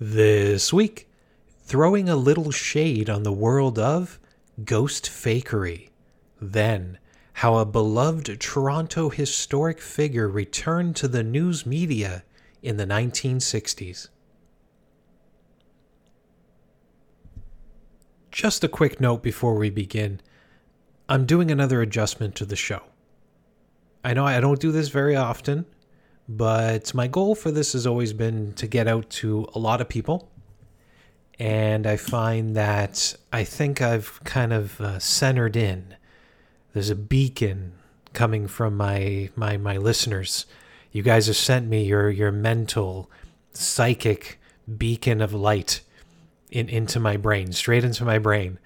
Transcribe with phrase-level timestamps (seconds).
[0.00, 1.08] This week,
[1.62, 4.18] throwing a little shade on the world of
[4.64, 5.90] ghost fakery.
[6.40, 6.98] Then,
[7.34, 12.24] how a beloved Toronto historic figure returned to the news media
[12.60, 14.08] in the 1960s.
[18.32, 20.20] Just a quick note before we begin
[21.08, 22.82] I'm doing another adjustment to the show.
[24.02, 25.66] I know I don't do this very often,
[26.28, 29.88] but my goal for this has always been to get out to a lot of
[29.88, 30.30] people.
[31.38, 35.96] And I find that I think I've kind of uh, centered in.
[36.72, 37.72] There's a beacon
[38.12, 40.46] coming from my, my my listeners.
[40.92, 43.10] You guys have sent me your your mental,
[43.52, 44.38] psychic
[44.78, 45.80] beacon of light
[46.50, 48.58] in, into my brain, straight into my brain.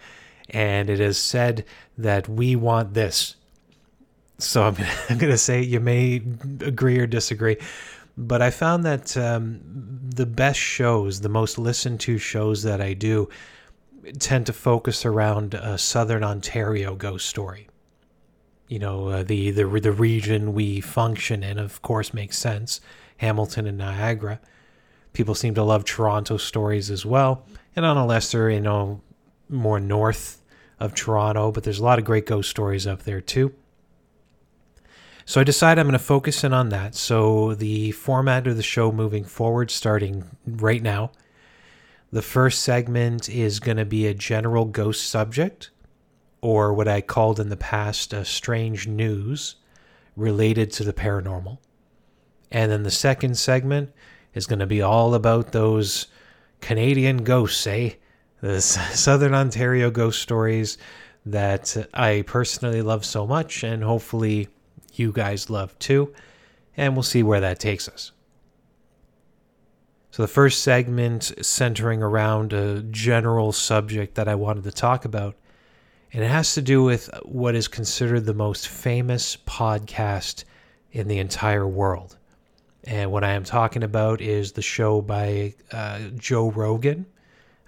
[0.50, 1.64] And it has said
[1.96, 3.34] that we want this
[4.38, 4.76] so I'm,
[5.08, 6.22] I'm going to say you may
[6.60, 7.56] agree or disagree,
[8.16, 12.94] but I found that um, the best shows, the most listened to shows that I
[12.94, 13.28] do,
[14.18, 17.68] tend to focus around a Southern Ontario ghost story.
[18.68, 22.80] You know, uh, the, the the region we function in, of course, makes sense.
[23.16, 24.40] Hamilton and Niagara.
[25.14, 29.00] People seem to love Toronto stories as well, and on a lesser, you know,
[29.48, 30.42] more north
[30.78, 33.54] of Toronto, but there's a lot of great ghost stories up there too.
[35.28, 36.94] So I decide I'm going to focus in on that.
[36.94, 41.10] So the format of the show moving forward, starting right now,
[42.10, 45.68] the first segment is going to be a general ghost subject,
[46.40, 49.56] or what I called in the past a strange news
[50.16, 51.58] related to the paranormal.
[52.50, 53.92] And then the second segment
[54.32, 56.06] is going to be all about those
[56.62, 57.90] Canadian ghosts, eh?
[58.40, 60.78] The Southern Ontario ghost stories
[61.26, 64.48] that I personally love so much, and hopefully
[64.98, 66.12] you guys love too,
[66.76, 68.12] and we'll see where that takes us.
[70.10, 75.36] So, the first segment centering around a general subject that I wanted to talk about,
[76.12, 80.44] and it has to do with what is considered the most famous podcast
[80.92, 82.16] in the entire world.
[82.84, 87.06] And what I am talking about is the show by uh, Joe Rogan.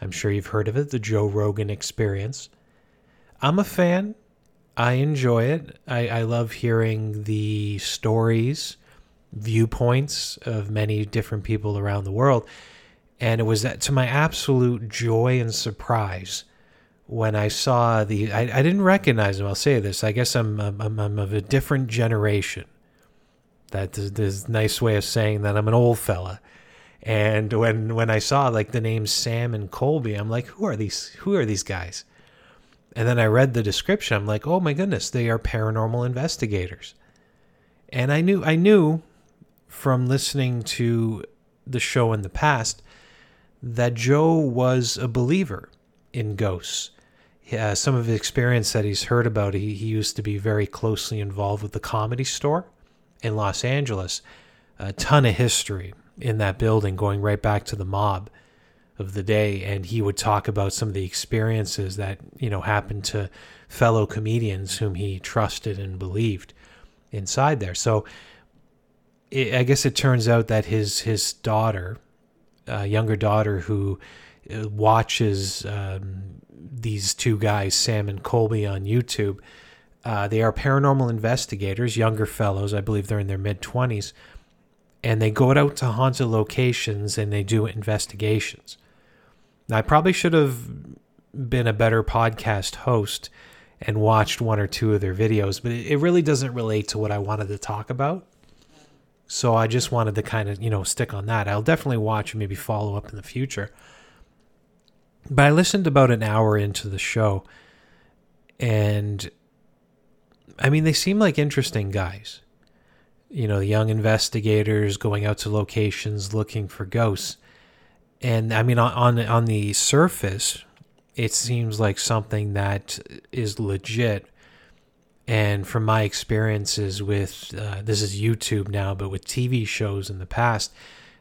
[0.00, 2.48] I'm sure you've heard of it, the Joe Rogan Experience.
[3.42, 4.14] I'm a fan.
[4.80, 5.78] I enjoy it.
[5.86, 8.78] I, I love hearing the stories,
[9.30, 12.48] viewpoints of many different people around the world.
[13.20, 16.44] And it was that to my absolute joy and surprise
[17.06, 18.32] when I saw the.
[18.32, 19.46] I, I didn't recognize him.
[19.46, 20.02] I'll say this.
[20.02, 22.64] I guess I'm, I'm, I'm of a different generation.
[23.72, 26.40] That is a nice way of saying that I'm an old fella.
[27.02, 30.76] And when when I saw like the names Sam and Colby, I'm like, who are
[30.76, 31.08] these?
[31.18, 32.06] Who are these guys?
[32.96, 34.16] And then I read the description.
[34.16, 36.94] I'm like, oh my goodness, they are paranormal investigators.
[37.90, 39.02] And I knew I knew
[39.66, 41.24] from listening to
[41.66, 42.82] the show in the past
[43.62, 45.68] that Joe was a believer
[46.12, 46.90] in ghosts.
[47.46, 50.38] Yeah, uh, some of the experience that he's heard about, he, he used to be
[50.38, 52.66] very closely involved with the comedy store
[53.22, 54.22] in Los Angeles.
[54.78, 58.30] A ton of history in that building going right back to the mob
[59.00, 62.60] of the day and he would talk about some of the experiences that you know
[62.60, 63.28] happened to
[63.68, 66.52] fellow comedians whom he trusted and believed
[67.10, 67.74] inside there.
[67.74, 68.04] So
[69.30, 71.98] it, i guess it turns out that his his daughter
[72.68, 73.98] uh, younger daughter who
[74.52, 79.38] uh, watches um, these two guys sam and colby on youtube
[80.04, 84.12] uh, they are paranormal investigators younger fellows i believe they're in their mid-20s
[85.02, 88.76] and they go out to haunted locations and they do investigations
[89.72, 90.58] I probably should have
[91.48, 93.30] been a better podcast host
[93.80, 97.10] and watched one or two of their videos, but it really doesn't relate to what
[97.10, 98.26] I wanted to talk about.
[99.26, 101.48] So I just wanted to kind of, you know, stick on that.
[101.48, 103.70] I'll definitely watch and maybe follow up in the future.
[105.30, 107.44] But I listened about an hour into the show
[108.58, 109.30] and
[110.58, 112.40] I mean, they seem like interesting guys.
[113.30, 117.36] You know, young investigators going out to locations looking for ghosts
[118.22, 120.64] and I mean on on, the surface,
[121.16, 122.98] it seems like something that
[123.32, 124.26] is legit.
[125.26, 130.18] And from my experiences with uh, this is YouTube now, but with TV shows in
[130.18, 130.72] the past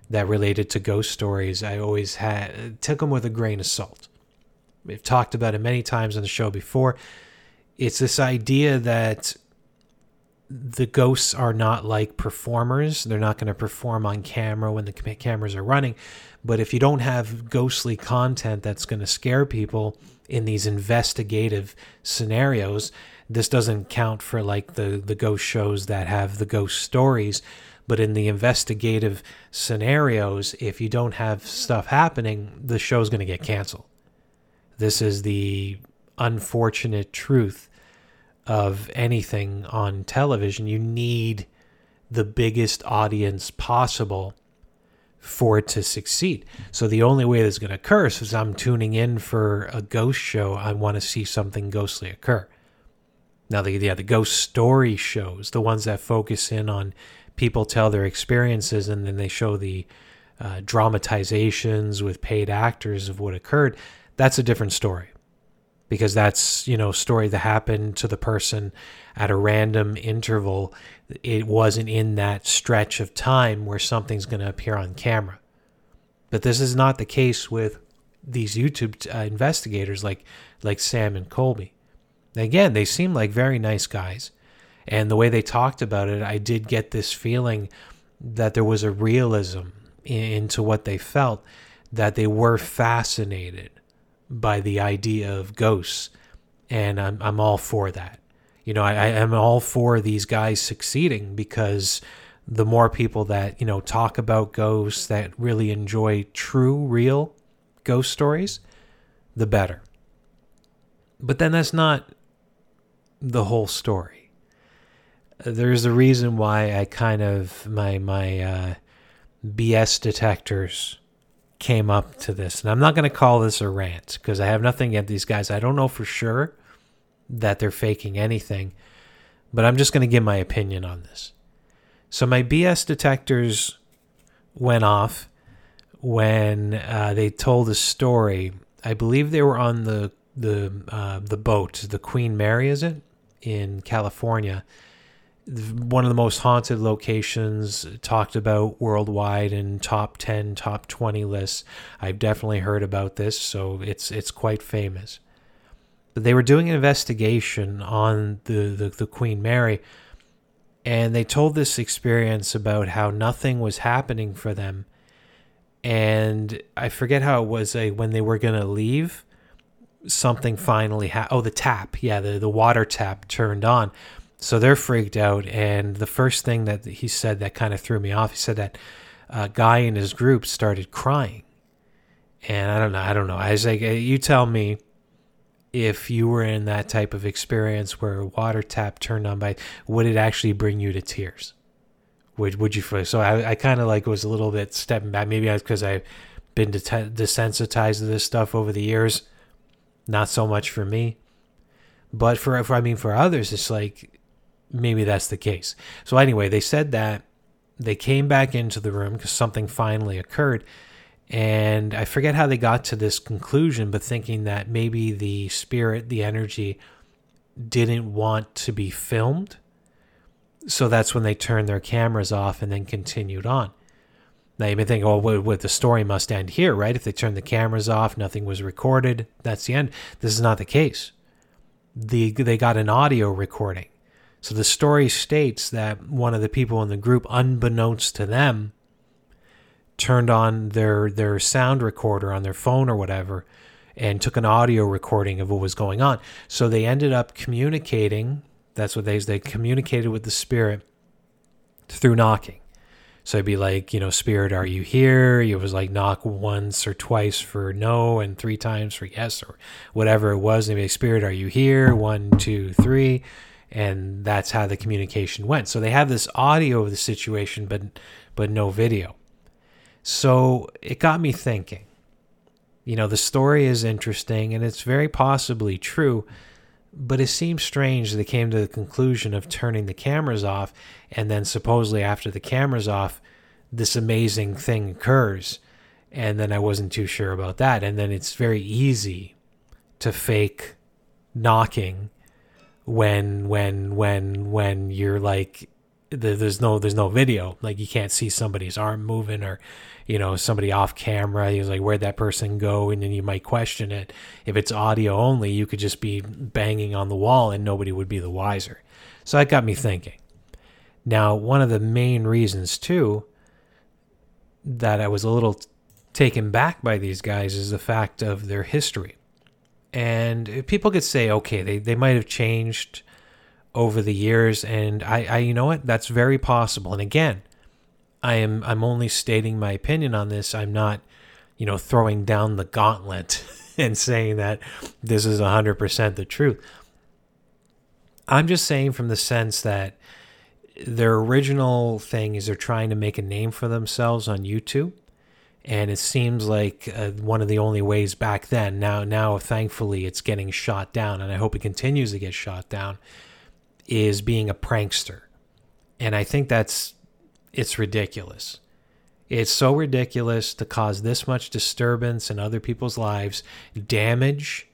[0.09, 4.07] that related to ghost stories, I always had took them with a grain of salt.
[4.83, 6.95] We've talked about it many times on the show before.
[7.77, 9.35] It's this idea that
[10.50, 13.04] the ghosts are not like performers.
[13.04, 15.96] They're not going to perform on camera when the cameras are running.
[16.44, 19.98] But if you don't have ghostly content that's going to scare people
[20.28, 22.92] in these investigative scenarios,
[23.30, 27.44] this doesn't count for like the the ghost shows that have the ghost stories.
[27.88, 33.25] But in the investigative scenarios, if you don't have stuff happening, the show's going to
[33.25, 33.86] get canceled.
[34.78, 35.80] This is the
[36.18, 37.69] unfortunate truth
[38.50, 40.66] of anything on television.
[40.66, 41.46] You need
[42.10, 44.34] the biggest audience possible
[45.19, 46.46] for it to succeed.
[46.72, 50.19] So the only way that's going to occur is I'm tuning in for a ghost
[50.19, 50.56] show.
[50.56, 52.48] I want to see something ghostly occur.
[53.51, 56.96] Now the yeah the ghost story shows, the ones that focus in on
[57.36, 59.86] people tell their experiences and then they show the
[60.40, 63.78] uh, dramatizations with paid actors of what occurred,
[64.18, 65.10] that's a different story.
[65.89, 68.71] Because that's, you know, story that happened to the person
[69.15, 70.74] at a random interval.
[71.24, 75.39] It wasn't in that stretch of time where something's going to appear on camera.
[76.30, 77.80] But this is not the case with
[78.24, 80.24] these YouTube uh, investigators like
[80.62, 81.74] like Sam and Colby.
[82.36, 84.31] Again, they seem like very nice guys
[84.89, 87.69] and the way they talked about it, I did get this feeling
[88.19, 89.68] that there was a realism
[90.03, 91.44] into what they felt,
[91.94, 93.69] that they were fascinated
[94.29, 96.09] by the idea of ghosts.
[96.69, 98.19] And I'm, I'm all for that.
[98.63, 102.01] You know, I, I am all for these guys succeeding because
[102.47, 107.33] the more people that, you know, talk about ghosts, that really enjoy true, real
[107.83, 108.59] ghost stories,
[109.35, 109.81] the better.
[111.19, 112.09] But then that's not
[113.21, 114.19] the whole story
[115.45, 118.73] there's a reason why I kind of my my uh,
[119.45, 120.99] BS detectors
[121.59, 124.47] came up to this, and I'm not going to call this a rant because I
[124.47, 125.51] have nothing against these guys.
[125.51, 126.53] I don't know for sure
[127.29, 128.73] that they're faking anything,
[129.53, 131.33] but I'm just going to give my opinion on this.
[132.09, 133.77] So my BS detectors
[134.56, 135.29] went off
[136.01, 138.53] when uh, they told a story.
[138.83, 143.01] I believe they were on the the uh, the boat, the Queen Mary, is it
[143.41, 144.63] in California?
[145.50, 151.63] One of the most haunted locations talked about worldwide in top 10 top 20 lists.
[152.00, 155.19] I've definitely heard about this so it's it's quite famous.
[156.13, 159.81] But they were doing an investigation on the, the, the queen mary
[160.86, 164.86] and they told this experience about how nothing was happening for them.
[165.84, 169.25] And i forget how it was uh, when they were going to leave
[170.07, 172.04] something finally happened oh the tap.
[172.04, 173.92] Yeah the, the water tap turned on
[174.39, 175.45] so they're freaked out.
[175.47, 178.56] And the first thing that he said that kind of threw me off, he said
[178.56, 178.77] that
[179.30, 181.44] a guy in his group started crying.
[182.47, 183.00] And I don't know.
[183.00, 183.36] I don't know.
[183.36, 184.77] I was like, you tell me
[185.74, 189.57] if you were in that type of experience where a water tap turned on by,
[189.88, 191.53] would it actually bring you to tears?
[192.38, 193.03] Would would you feel?
[193.03, 195.27] So I, I kind of like was a little bit stepping back.
[195.27, 196.03] Maybe because I've
[196.56, 199.24] been desensitized to this stuff over the years.
[200.07, 201.18] Not so much for me,
[202.13, 204.19] but for, for I mean for others, it's like
[204.71, 205.75] maybe that's the case.
[206.04, 207.24] So anyway, they said that
[207.80, 210.63] they came back into the room because something finally occurred.
[211.30, 216.10] And I forget how they got to this conclusion, but thinking that maybe the spirit,
[216.10, 216.80] the energy,
[217.68, 219.57] didn't want to be filmed.
[220.68, 223.72] So that's when they turned their cameras off and then continued on.
[224.57, 226.95] Now you may think, oh, well, the story must end here, right?
[226.95, 229.92] If they turned the cameras off, nothing was recorded, that's the end.
[230.19, 231.13] This is not the case.
[231.95, 233.88] The, they got an audio recording
[234.41, 238.74] so the story states that one of the people in the group, unbeknownst to them,
[239.97, 243.45] turned on their their sound recorder on their phone or whatever
[243.97, 246.19] and took an audio recording of what was going on.
[246.48, 248.43] So they ended up communicating.
[248.75, 250.81] That's what they they communicated with the spirit
[251.89, 252.62] through knocking.
[253.25, 255.41] So it'd be like, you know, spirit, are you here?
[255.41, 259.60] It was like knock once or twice for no and three times for yes or
[259.91, 260.69] whatever it was.
[260.69, 261.93] Maybe like, spirit, are you here?
[261.93, 263.22] One, two, three
[263.71, 265.67] and that's how the communication went.
[265.67, 267.81] So they have this audio of the situation, but
[268.35, 269.15] but no video.
[270.03, 271.85] So it got me thinking.
[272.85, 276.25] You know, the story is interesting and it's very possibly true,
[276.93, 280.73] but it seems strange they came to the conclusion of turning the cameras off,
[281.11, 283.21] and then supposedly after the cameras off,
[283.71, 285.59] this amazing thing occurs.
[286.11, 287.83] And then I wasn't too sure about that.
[287.83, 289.35] And then it's very easy
[289.99, 290.75] to fake
[291.35, 292.09] knocking
[292.89, 295.69] when when when when you're like
[296.10, 297.55] there's no there's no video.
[297.62, 299.60] Like you can't see somebody's arm moving or
[300.08, 301.51] you know somebody off camera.
[301.51, 302.89] He's like where'd that person go?
[302.89, 304.12] And then you might question it.
[304.46, 308.10] If it's audio only you could just be banging on the wall and nobody would
[308.10, 308.81] be the wiser.
[309.24, 310.19] So that got me thinking.
[311.05, 313.25] Now one of the main reasons too
[314.65, 315.58] that i was a little
[316.12, 319.15] taken back by these guys is the fact of their history
[319.93, 323.01] and people could say, okay, they, they might have changed
[323.74, 324.63] over the years.
[324.63, 325.86] And I, I, you know what?
[325.86, 326.93] That's very possible.
[326.93, 327.41] And again,
[328.22, 330.53] I am I'm only stating my opinion on this.
[330.53, 331.01] I'm not,
[331.58, 333.43] you know, throwing down the gauntlet
[333.77, 334.60] and saying that
[335.01, 336.63] this is 100% the truth.
[338.27, 339.96] I'm just saying from the sense that
[340.86, 344.93] their original thing is they're trying to make a name for themselves on YouTube.
[345.66, 348.80] And it seems like uh, one of the only ways back then.
[348.80, 352.70] Now, now, thankfully, it's getting shot down, and I hope it continues to get shot
[352.70, 352.98] down.
[353.88, 355.22] Is being a prankster,
[356.00, 356.94] and I think that's
[357.54, 358.60] it's ridiculous.
[359.30, 363.44] It's so ridiculous to cause this much disturbance in other people's lives,
[363.88, 364.68] damage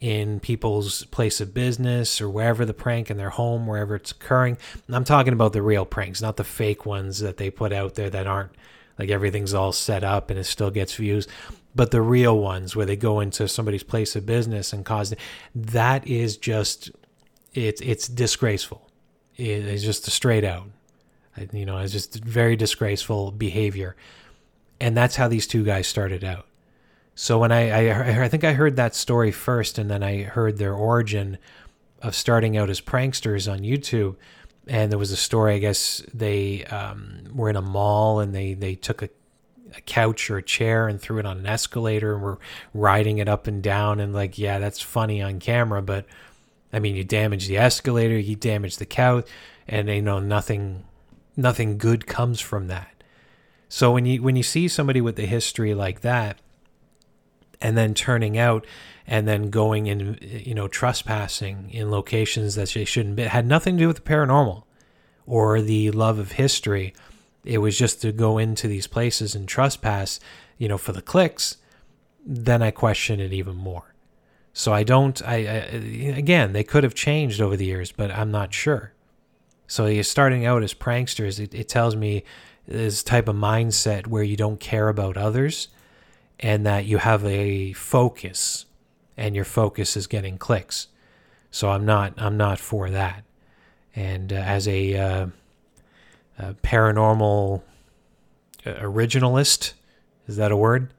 [0.00, 4.56] in people's place of business or wherever the prank in their home, wherever it's occurring.
[4.88, 8.10] I'm talking about the real pranks, not the fake ones that they put out there
[8.10, 8.52] that aren't
[8.98, 11.28] like everything's all set up and it still gets views.
[11.74, 15.14] But the real ones where they go into somebody's place of business and cause
[15.54, 16.90] that is just
[17.54, 18.90] it's it's disgraceful.
[19.36, 20.68] It's just a straight out.
[21.52, 23.94] You know, it's just very disgraceful behavior.
[24.80, 26.46] And that's how these two guys started out.
[27.14, 30.58] So when I, I, I think I heard that story first, and then I heard
[30.58, 31.38] their origin
[32.00, 34.16] of starting out as pranksters on YouTube.
[34.68, 38.54] And there was a story, I guess they um, were in a mall and they,
[38.54, 39.08] they took a,
[39.74, 42.38] a couch or a chair and threw it on an escalator and were
[42.74, 43.98] riding it up and down.
[43.98, 46.04] And like, yeah, that's funny on camera, but
[46.72, 49.26] I mean, you damage the escalator, you damage the couch,
[49.66, 50.84] and they know nothing
[51.36, 53.02] nothing good comes from that.
[53.68, 56.38] So when you when you see somebody with a history like that,
[57.60, 58.66] and then turning out
[59.06, 63.46] and then going and you know trespassing in locations that they shouldn't be, it had
[63.46, 64.64] nothing to do with the paranormal
[65.26, 66.94] or the love of history.
[67.44, 70.20] It was just to go into these places and trespass,
[70.58, 71.56] you know, for the clicks.
[72.24, 73.94] Then I question it even more.
[74.52, 75.22] So I don't.
[75.26, 75.52] I, I
[76.16, 78.92] again, they could have changed over the years, but I'm not sure.
[79.66, 81.38] So you're starting out as pranksters.
[81.38, 82.24] It, it tells me
[82.66, 85.68] this type of mindset where you don't care about others
[86.40, 88.66] and that you have a focus
[89.16, 90.88] and your focus is getting clicks.
[91.50, 93.24] So I'm not I'm not for that.
[93.96, 95.26] And uh, as a, uh,
[96.38, 97.62] a paranormal
[98.64, 99.72] uh, originalist,
[100.28, 100.92] is that a word?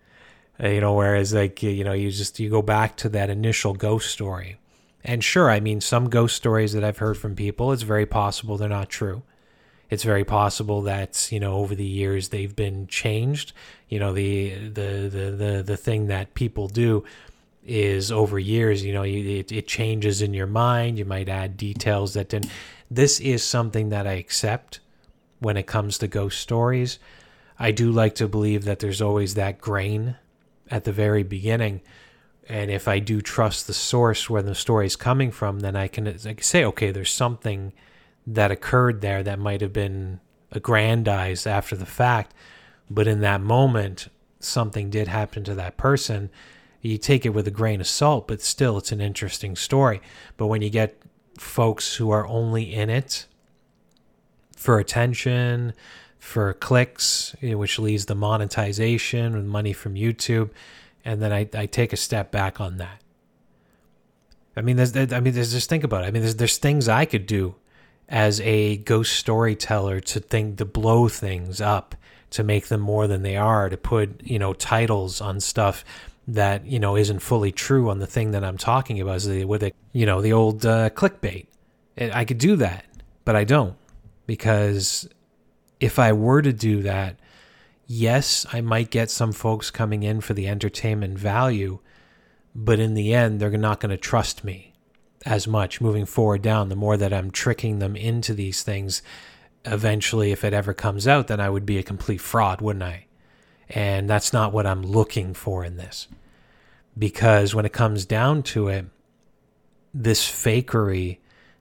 [0.62, 3.74] Uh, you know, whereas like you know you just you go back to that initial
[3.74, 4.58] ghost story
[5.04, 8.58] and sure, I mean, some ghost stories that I've heard from people, it's very possible
[8.58, 9.24] they're not true.
[9.90, 13.54] It's very possible that you know over the years they've been changed.
[13.88, 17.04] You know, the the the the, the thing that people do
[17.66, 18.84] is over years.
[18.84, 20.98] You know, it, it changes in your mind.
[20.98, 22.52] You might add details that didn't.
[22.92, 24.80] This is something that I accept
[25.40, 27.00] when it comes to ghost stories.
[27.58, 30.16] I do like to believe that there's always that grain
[30.72, 31.82] at the very beginning
[32.50, 35.88] and if I do trust the source where the story is coming from, then I
[35.88, 37.74] can, I can say, okay, there's something
[38.34, 40.20] that occurred there that might have been
[40.52, 42.34] aggrandized after the fact,
[42.90, 44.10] but in that moment,
[44.40, 46.30] something did happen to that person.
[46.82, 50.00] You take it with a grain of salt, but still, it's an interesting story.
[50.38, 51.02] But when you get
[51.40, 53.26] folks who are only in it
[54.56, 55.74] for attention,
[56.20, 60.52] for clicks, eh, which leads to monetization and money from YouTube,
[61.04, 63.02] and then I, I take a step back on that.
[64.56, 66.08] I mean, there's, I mean, there's just think about it.
[66.08, 67.56] I mean, there's, there's things I could do
[68.10, 71.96] as a ghost storyteller to think to blow things up,
[72.32, 75.86] to make them more than they are, to put you know titles on stuff
[76.28, 79.22] that you know isn't fully true on the thing that I'm talking about.
[79.22, 81.46] So with it, you know, the old uh, clickbait.
[81.98, 82.86] I could do that,
[83.26, 83.76] but I don't
[84.26, 85.10] because
[85.82, 87.20] if I were to do that,
[87.88, 91.80] yes, I might get some folks coming in for the entertainment value,
[92.56, 94.69] but in the end, they're not going to trust me
[95.26, 96.70] as much moving forward down.
[96.70, 99.02] The more that I'm tricking them into these things,
[99.66, 103.06] eventually, if it ever comes out, then I would be a complete fraud, wouldn't I?
[103.70, 106.08] And that's not what I'm looking for in this.
[106.98, 108.86] Because when it comes down to it,
[109.94, 111.18] this fakery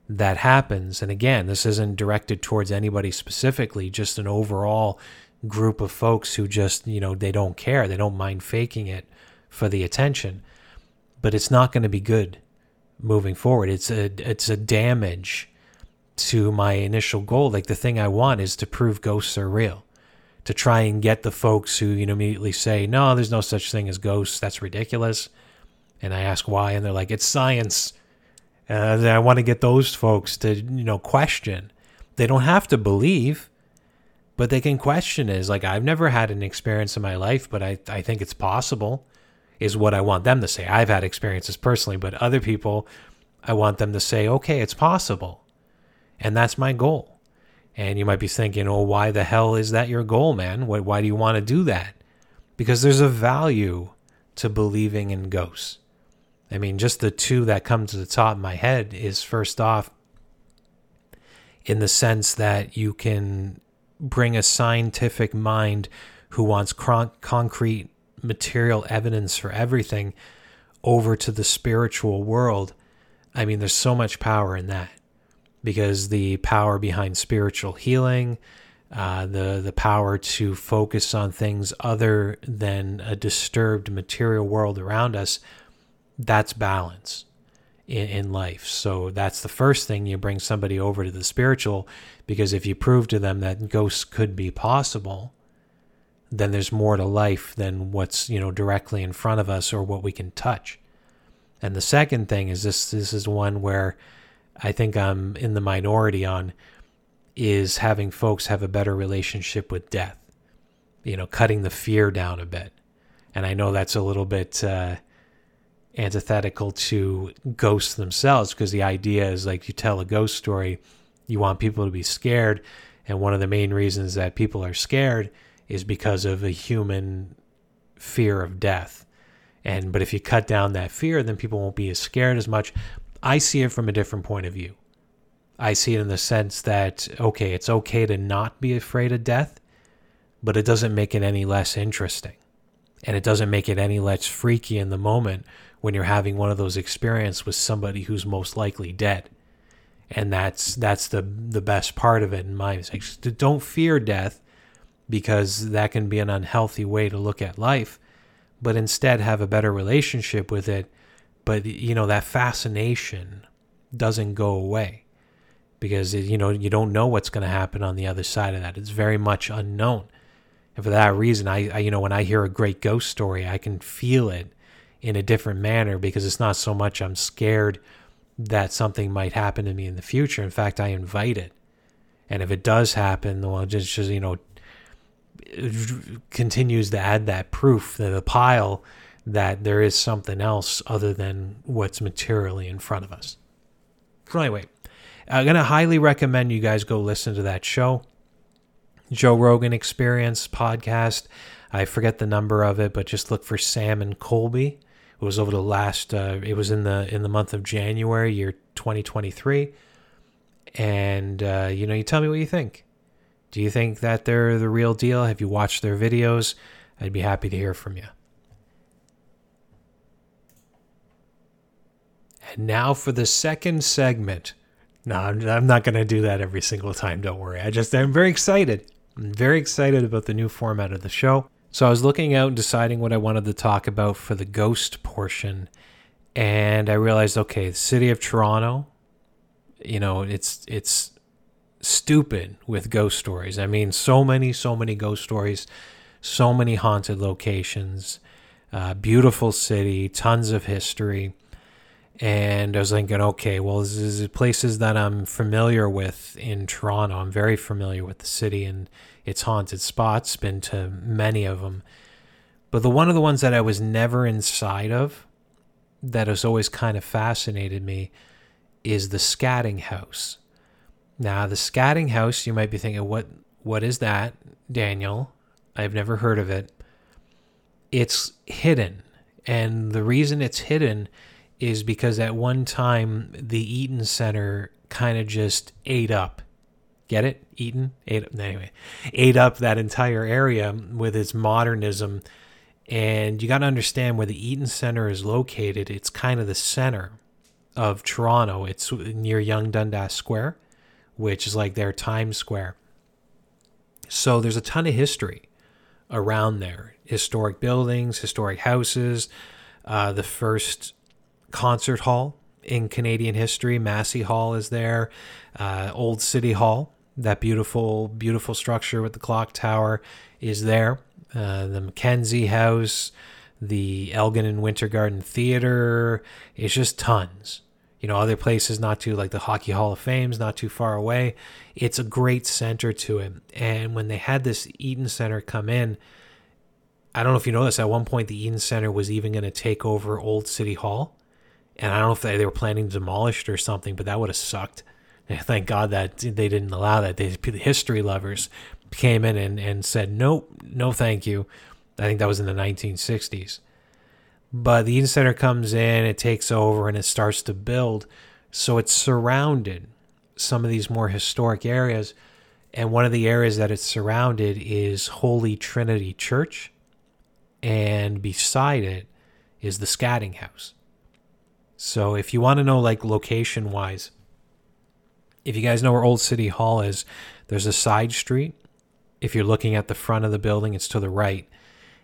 [0.09, 4.99] that happens, and again, this isn't directed towards anybody specifically, just an overall
[5.47, 7.87] group of folks who just, you know, they don't care.
[7.87, 9.07] They don't mind faking it
[9.49, 10.43] for the attention.
[11.21, 12.39] But it's not going to be good
[13.01, 13.69] moving forward.
[13.69, 15.49] It's a it's a damage
[16.17, 17.51] to my initial goal.
[17.51, 19.85] Like the thing I want is to prove ghosts are real.
[20.45, 23.71] To try and get the folks who, you know, immediately say, No, there's no such
[23.71, 24.41] thing as ghosts.
[24.41, 25.29] That's ridiculous.
[26.01, 27.93] And I ask why, and they're like, It's science.
[28.69, 31.71] And I want to get those folks to, you know, question.
[32.17, 33.49] They don't have to believe
[34.39, 37.61] but they can question is like I've never had an experience in my life, but
[37.61, 39.05] I, I think it's possible,
[39.61, 40.67] is what I want them to say.
[40.67, 42.87] I've had experiences personally, but other people,
[43.43, 45.45] I want them to say, okay, it's possible.
[46.21, 47.21] And that's my goal.
[47.77, 50.67] And you might be thinking, oh, why the hell is that your goal, man?
[50.67, 51.95] Why, why do you want to do that?
[52.57, 53.91] Because there's a value
[54.37, 55.79] to believing in ghosts.
[56.51, 59.61] I mean, just the two that come to the top of my head is first
[59.61, 59.91] off,
[61.65, 63.61] in the sense that you can
[64.01, 65.89] bring a scientific mind
[66.31, 67.91] who wants cron- concrete
[68.23, 70.15] material evidence for everything
[70.83, 72.73] over to the spiritual world.
[73.35, 74.91] I mean, there's so much power in that
[75.65, 78.39] because the power behind spiritual healing,
[78.93, 85.15] uh, the the power to focus on things other than a disturbed material world around
[85.15, 85.41] us,
[86.19, 87.27] that's balance
[87.87, 88.65] in, in life.
[88.67, 91.87] So that's the first thing you bring somebody over to the spiritual,
[92.27, 95.33] because if you prove to them that ghosts could be possible,
[96.31, 99.83] then there's more to life than what's you know directly in front of us or
[99.83, 100.79] what we can touch.
[101.61, 103.97] And the second thing is this this is one where
[104.57, 106.53] I think I'm in the minority on
[107.37, 110.19] is having folks have a better relationship with death.
[111.05, 112.73] You know, cutting the fear down a bit.
[113.35, 114.97] And I know that's a little bit uh,
[115.97, 120.81] antithetical to ghosts themselves because the idea is like you tell a ghost story,
[121.27, 122.63] you want people to be scared.
[123.07, 125.31] And one of the main reasons that people are scared
[125.69, 127.35] is because of a human
[127.97, 129.05] fear of death.
[129.65, 132.49] And but if you cut down that fear, then people won't be as scared as
[132.49, 132.73] much.
[133.23, 134.75] I see it from a different point of view.
[135.59, 139.25] I see it in the sense that okay, it's okay to not be afraid of
[139.25, 139.61] death,
[140.43, 142.35] but it doesn't make it any less interesting.
[143.05, 145.45] And it doesn't make it any less freaky in the moment
[145.81, 149.29] when you're having one of those experiences with somebody who's most likely dead.
[150.11, 153.03] And that's that's the the best part of it in my like,
[153.37, 154.41] don't fear death
[155.09, 157.99] because that can be an unhealthy way to look at life,
[158.61, 160.91] but instead have a better relationship with it.
[161.45, 163.47] But you know that fascination
[163.97, 165.05] doesn't go away
[165.81, 168.61] because you know you don't know what's going to happen on the other side of
[168.61, 168.77] that.
[168.77, 170.05] It's very much unknown,
[170.77, 173.49] and for that reason, I, I you know when I hear a great ghost story,
[173.49, 174.53] I can feel it
[175.01, 177.79] in a different manner because it's not so much I'm scared
[178.39, 180.43] that something might happen to me in the future.
[180.43, 181.53] In fact, I invite it.
[182.31, 184.37] And if it does happen, well, just, just you know,
[186.31, 188.83] continues to add that proof to the pile
[189.27, 193.37] that there is something else other than what's materially in front of us.
[194.31, 194.65] So anyway,
[195.29, 198.03] I'm gonna highly recommend you guys go listen to that show,
[199.11, 201.27] Joe Rogan Experience podcast.
[201.73, 204.79] I forget the number of it, but just look for Sam and Colby.
[205.21, 206.15] It was over the last.
[206.15, 209.73] Uh, it was in the in the month of January, year 2023.
[210.75, 212.85] And uh, you know, you tell me what you think.
[213.51, 215.25] Do you think that they're the real deal?
[215.25, 216.55] Have you watched their videos?
[217.01, 218.05] I'd be happy to hear from you.
[222.53, 224.55] And now for the second segment.
[225.05, 227.21] No, I'm, not going to do that every single time.
[227.21, 227.61] Don't worry.
[227.61, 228.91] I just, I'm very excited.
[229.17, 231.49] I'm very excited about the new format of the show.
[231.71, 234.45] So I was looking out and deciding what I wanted to talk about for the
[234.45, 235.69] ghost portion.
[236.37, 238.87] And I realized, okay, the city of Toronto,
[239.83, 241.18] you know, it's, it's,
[241.81, 243.59] stupid with ghost stories.
[243.59, 245.67] I mean, so many, so many ghost stories,
[246.21, 248.21] so many haunted locations,
[248.73, 251.35] uh, beautiful city, tons of history.
[252.21, 257.17] And I was thinking, okay, well, this is places that I'm familiar with in Toronto.
[257.17, 258.91] I'm very familiar with the city and
[259.25, 261.83] its haunted spots, been to many of them.
[262.71, 265.27] But the one of the ones that I was never inside of,
[266.03, 268.11] that has always kind of fascinated me,
[268.83, 270.39] is the Scadding House.
[271.19, 273.27] Now, the Scadding House, you might be thinking, what
[273.63, 274.35] what is that,
[274.71, 275.33] Daniel?
[275.77, 276.73] I've never heard of it.
[277.91, 279.03] It's hidden.
[279.47, 281.09] And the reason it's hidden
[281.59, 286.43] is because at one time the Eaton Center kind of just ate up.
[287.09, 287.45] Get it?
[287.57, 287.93] Eaton?
[288.07, 288.39] Ate up.
[288.39, 288.71] Anyway,
[289.13, 292.23] ate up that entire area with its modernism.
[292.89, 295.91] And you got to understand where the Eaton Center is located.
[295.91, 297.13] It's kind of the center
[297.77, 298.65] of Toronto.
[298.65, 300.57] It's near Yonge Dundas Square
[301.19, 302.77] which is like their Times Square.
[304.09, 305.43] So there's a ton of history
[306.11, 306.95] around there.
[307.05, 309.29] Historic buildings, historic houses,
[309.85, 310.95] uh, the first
[311.51, 315.11] concert hall in Canadian history, Massey Hall, is there,
[315.59, 320.01] uh, Old City Hall, that beautiful, beautiful structure with the clock tower
[320.41, 321.01] is there,
[321.35, 323.11] uh, the Mackenzie House,
[323.61, 326.23] the Elgin and Winter Garden Theater,
[326.55, 327.63] it's just tons
[328.01, 330.95] you know, other places not too like the Hockey Hall of Fame's not too far
[330.95, 331.35] away.
[331.75, 333.33] It's a great center to it.
[333.55, 335.97] And when they had this Eaton Center come in,
[337.15, 339.33] I don't know if you know this, at one point the Eaton Center was even
[339.33, 341.17] going to take over Old City Hall.
[341.77, 344.07] And I don't know if they, they were planning to demolish it or something, but
[344.07, 344.83] that would have sucked.
[345.29, 347.17] thank God that they didn't allow that.
[347.17, 348.49] They, the history lovers
[348.91, 351.47] came in and, and said, nope, no, thank you.
[351.99, 353.61] I think that was in the 1960s.
[354.53, 358.07] But the Center comes in, it takes over, and it starts to build.
[358.51, 359.89] So it's surrounded
[360.37, 362.15] some of these more historic areas.
[362.73, 366.73] And one of the areas that it's surrounded is Holy Trinity Church.
[367.63, 369.07] And beside it
[369.61, 370.75] is the Scadding House.
[371.77, 374.11] So if you want to know, like, location wise,
[375.45, 377.05] if you guys know where Old City Hall is,
[377.49, 378.55] there's a side street.
[379.21, 381.49] If you're looking at the front of the building, it's to the right.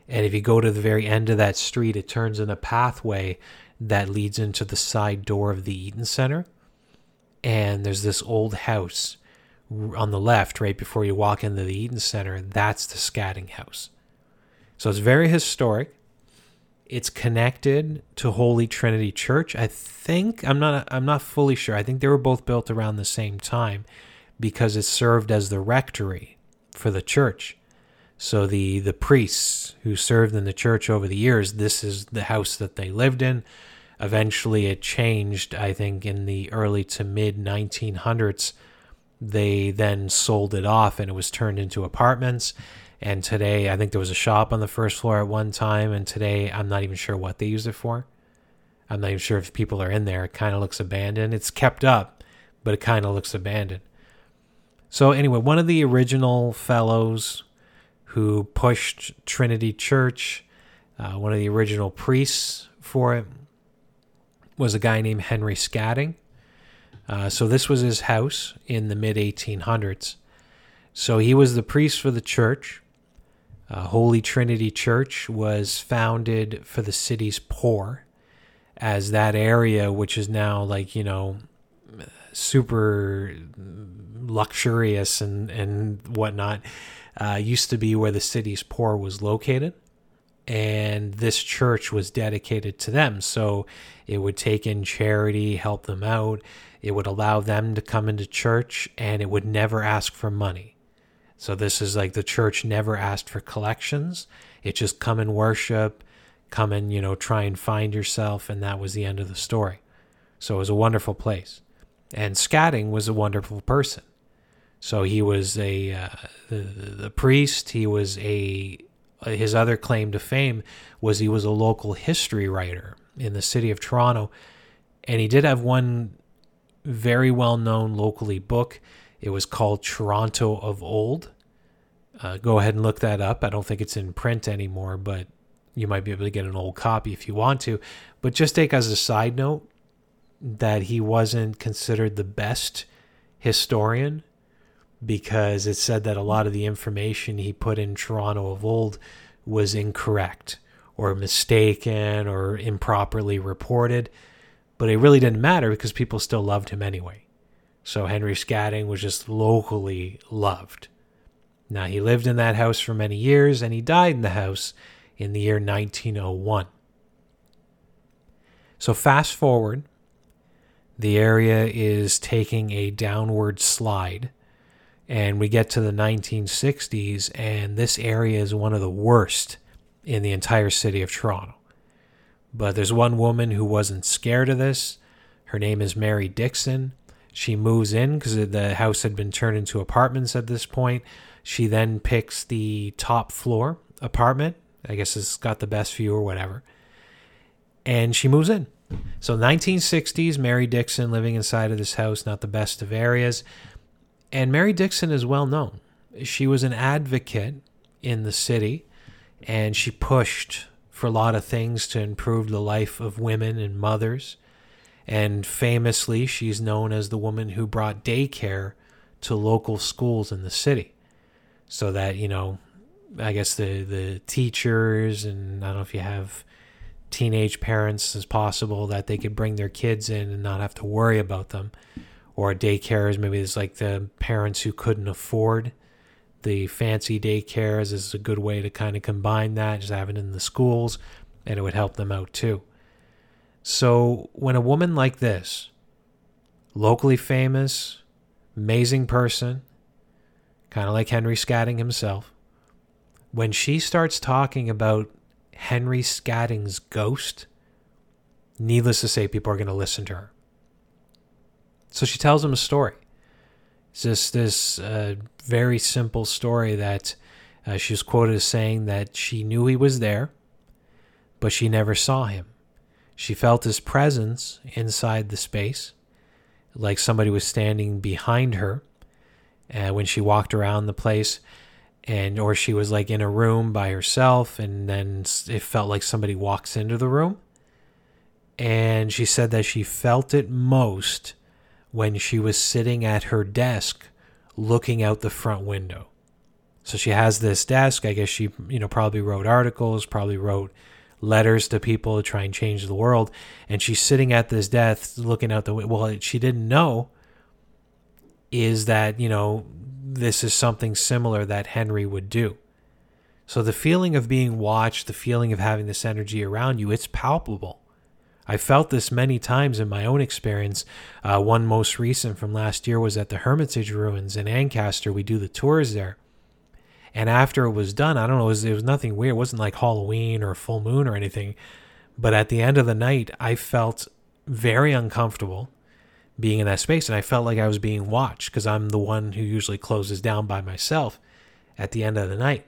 [0.09, 2.57] And if you go to the very end of that street, it turns in a
[2.57, 3.39] pathway
[3.81, 6.47] that leads into the side door of the Eaton Center.
[7.43, 9.17] And there's this old house
[9.71, 12.41] on the left, right before you walk into the Eaton Center.
[12.41, 13.91] That's the Scadding House.
[14.79, 15.95] So it's very historic.
[16.87, 19.57] It's connected to Holy Trinity Church.
[19.57, 21.75] I think I'm not I'm not fully sure.
[21.75, 23.85] I think they were both built around the same time
[24.39, 26.37] because it served as the rectory
[26.73, 27.57] for the church.
[28.25, 32.23] So the the priests who served in the church over the years, this is the
[32.23, 33.45] house that they lived in.
[34.01, 35.55] Eventually, it changed.
[35.55, 38.55] I think in the early to mid 1900s,
[39.21, 42.55] they then sold it off, and it was turned into apartments.
[42.99, 45.93] And today, I think there was a shop on the first floor at one time,
[45.93, 48.07] and today I'm not even sure what they use it for.
[48.89, 50.25] I'm not even sure if people are in there.
[50.25, 51.35] It kind of looks abandoned.
[51.35, 52.25] It's kept up,
[52.65, 53.83] but it kind of looks abandoned.
[54.89, 57.43] So anyway, one of the original fellows
[58.15, 60.45] who pushed Trinity Church.
[60.99, 63.27] Uh, one of the original priests for it
[64.57, 66.15] was a guy named Henry Scadding.
[67.09, 70.15] Uh, so this was his house in the mid 1800s.
[70.93, 72.81] So he was the priest for the church.
[73.69, 78.05] Uh, Holy Trinity Church was founded for the city's poor,
[78.77, 81.39] as that area, which is now like, you know,
[82.33, 83.35] super
[84.15, 86.61] luxurious and, and whatnot,
[87.17, 89.75] uh, used to be where the city's poor was located.
[90.47, 93.21] And this church was dedicated to them.
[93.21, 93.67] So
[94.07, 96.43] it would take in charity, help them out.
[96.83, 100.77] It would allow them to come into church and it would never ask for money.
[101.39, 104.27] So this is like the church never asked for collections.
[104.63, 106.05] It just come and worship,
[106.51, 108.51] come and, you know, try and find yourself.
[108.51, 109.81] And that was the end of the story.
[110.39, 111.63] So it was a wonderful place.
[112.13, 114.03] And Scadding was a wonderful person.
[114.85, 116.09] So he was a uh,
[116.51, 117.71] the, the priest.
[117.71, 118.77] He was a
[119.25, 120.63] his other claim to fame
[121.01, 124.31] was he was a local history writer in the city of Toronto,
[125.05, 126.19] and he did have one
[126.85, 128.79] very well known locally book.
[129.23, 131.31] It was called Toronto of Old.
[132.21, 133.43] Uh, go ahead and look that up.
[133.43, 135.29] I don't think it's in print anymore, but
[135.75, 137.81] you might be able to get an old copy if you want to.
[138.21, 139.67] But just take as a side note
[140.43, 142.85] that he wasn't considered the best
[143.39, 144.25] historian
[145.07, 148.99] because it said that a lot of the information he put in Toronto of old
[149.47, 150.59] was incorrect
[150.97, 154.11] or mistaken or improperly reported.
[154.79, 157.25] But it really didn't matter because people still loved him anyway.
[157.83, 160.89] So Henry Scadding was just locally loved.
[161.69, 164.75] Now, he lived in that house for many years and he died in the house
[165.17, 166.67] in the year 1901.
[168.79, 169.85] So, fast forward,
[170.99, 174.31] the area is taking a downward slide
[175.09, 179.59] and we get to the 1960s, and this area is one of the worst
[180.05, 181.55] in the entire city of Toronto.
[182.53, 184.99] But there's one woman who wasn't scared of this.
[185.47, 186.93] Her name is Mary Dixon.
[187.33, 191.03] She moves in because the house had been turned into apartments at this point.
[191.43, 194.57] She then picks the top floor apartment.
[194.89, 196.63] I guess it's got the best view or whatever.
[197.85, 198.69] And she moves in.
[199.19, 203.43] So 1960s, Mary Dixon living inside of this house, not the best of areas.
[204.35, 205.79] And Mary Dixon is well known.
[206.25, 207.55] She was an advocate
[208.03, 208.85] in the city
[209.45, 213.79] and she pushed for a lot of things to improve the life of women and
[213.79, 214.37] mothers.
[215.07, 218.73] And famously, she's known as the woman who brought daycare
[219.21, 220.95] to local schools in the city.
[221.69, 222.59] So that, you know,
[223.19, 226.43] I guess the, the teachers, and I don't know if you have
[227.11, 230.85] teenage parents as possible, that they could bring their kids in and not have to
[230.85, 231.71] worry about them
[232.37, 233.19] or daycares.
[233.19, 235.73] Maybe it's like the parents who couldn't afford
[236.43, 240.19] the fancy daycares is a good way to kind of combine that, just have it
[240.19, 240.99] in the schools,
[241.47, 242.63] and it would help them out too.
[243.63, 245.71] So when a woman like this,
[246.75, 248.03] locally famous,
[248.57, 249.63] amazing person,
[250.69, 252.31] kind of like Henry Scadding himself,
[253.33, 255.11] when she starts talking about
[255.55, 257.47] Henry Scadding's ghost,
[258.59, 260.33] needless to say, people are going to listen to her.
[261.95, 262.95] So she tells him a story.
[263.93, 267.15] It's just this uh, very simple story that
[267.65, 270.33] uh, she was quoted as saying that she knew he was there,
[271.39, 272.47] but she never saw him.
[273.15, 275.93] She felt his presence inside the space,
[276.75, 278.83] like somebody was standing behind her
[279.73, 281.39] uh, when she walked around the place
[282.03, 286.03] and or she was like in a room by herself and then it felt like
[286.03, 287.39] somebody walks into the room
[288.59, 291.35] and she said that she felt it most
[291.95, 294.09] when she was sitting at her desk
[294.57, 296.09] looking out the front window
[296.83, 300.73] so she has this desk i guess she you know probably wrote articles probably wrote
[301.21, 303.31] letters to people to try and change the world
[303.69, 307.09] and she's sitting at this desk looking out the window well she didn't know
[308.51, 309.65] is that you know
[310.05, 312.57] this is something similar that Henry would do.
[313.47, 317.07] So the feeling of being watched, the feeling of having this energy around you, it's
[317.07, 317.81] palpable.
[318.47, 320.85] I felt this many times in my own experience.
[321.23, 325.13] Uh, one most recent from last year was at the Hermitage Ruins in Ancaster.
[325.13, 326.19] We do the tours there.
[327.15, 329.31] And after it was done, I don't know, it was, it was nothing weird.
[329.31, 331.55] It wasn't like Halloween or full moon or anything.
[332.19, 334.09] But at the end of the night, I felt
[334.47, 335.71] very uncomfortable
[336.39, 338.99] being in that space and I felt like I was being watched because I'm the
[338.99, 341.21] one who usually closes down by myself
[341.79, 342.67] at the end of the night.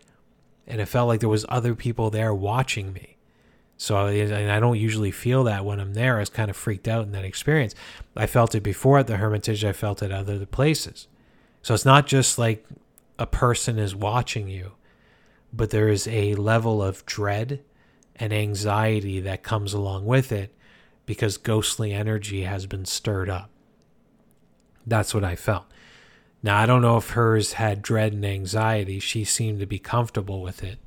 [0.67, 3.15] And it felt like there was other people there watching me.
[3.77, 6.17] So and I don't usually feel that when I'm there.
[6.17, 7.75] I was kind of freaked out in that experience.
[8.17, 9.65] I felt it before at the Hermitage.
[9.65, 11.09] I felt it at other places.
[11.62, 12.65] So it's not just like
[13.19, 14.73] a person is watching you,
[15.53, 17.62] but there is a level of dread
[18.15, 20.55] and anxiety that comes along with it
[21.05, 23.51] because ghostly energy has been stirred up.
[24.87, 25.65] That's what I felt.
[26.43, 29.01] Now, I don't know if hers had dread and anxiety.
[29.01, 30.79] She seemed to be comfortable with it.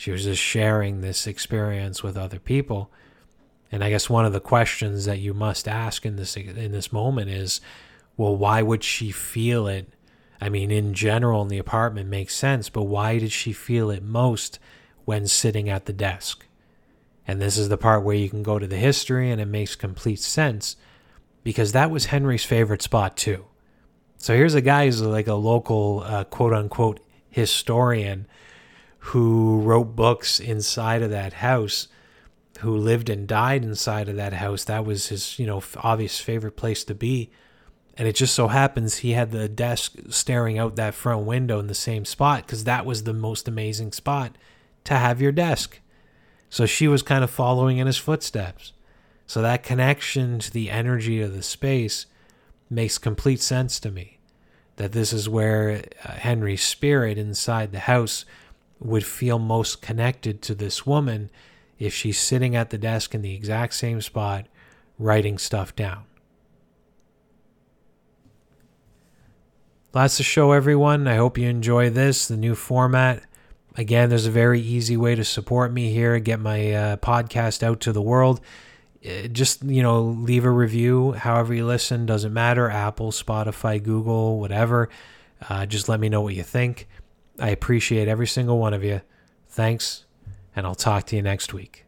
[0.00, 2.90] She was just sharing this experience with other people.
[3.70, 6.90] And I guess one of the questions that you must ask in this in this
[6.90, 7.60] moment is,
[8.16, 9.92] well, why would she feel it?
[10.40, 14.02] I mean, in general, in the apartment makes sense, but why did she feel it
[14.02, 14.58] most
[15.04, 16.46] when sitting at the desk?
[17.28, 19.76] And this is the part where you can go to the history and it makes
[19.76, 20.76] complete sense
[21.44, 23.44] because that was Henry's favorite spot too.
[24.16, 28.26] So here's a guy who's like a local uh, quote unquote historian
[29.00, 31.88] who wrote books inside of that house,
[32.60, 34.64] who lived and died inside of that house.
[34.64, 37.30] That was his, you know, obvious favorite place to be.
[37.96, 41.66] And it just so happens he had the desk staring out that front window in
[41.66, 44.36] the same spot because that was the most amazing spot
[44.84, 45.80] to have your desk.
[46.48, 48.72] So she was kind of following in his footsteps.
[49.26, 52.06] So that connection to the energy of the space
[52.68, 54.18] makes complete sense to me.
[54.76, 58.24] That this is where uh, Henry's spirit inside the house
[58.80, 61.30] would feel most connected to this woman
[61.78, 64.46] if she's sitting at the desk in the exact same spot
[64.98, 66.04] writing stuff down.
[69.92, 71.08] That's the show, everyone.
[71.08, 73.24] I hope you enjoy this, the new format.
[73.76, 77.80] Again, there's a very easy way to support me here, get my uh, podcast out
[77.80, 78.40] to the world.
[79.04, 84.38] Uh, just you know leave a review however you listen doesn't matter apple spotify google
[84.38, 84.90] whatever
[85.48, 86.86] uh, just let me know what you think
[87.40, 89.00] i appreciate every single one of you.
[89.48, 90.04] Thanks
[90.54, 91.78] and i'll talk to you next week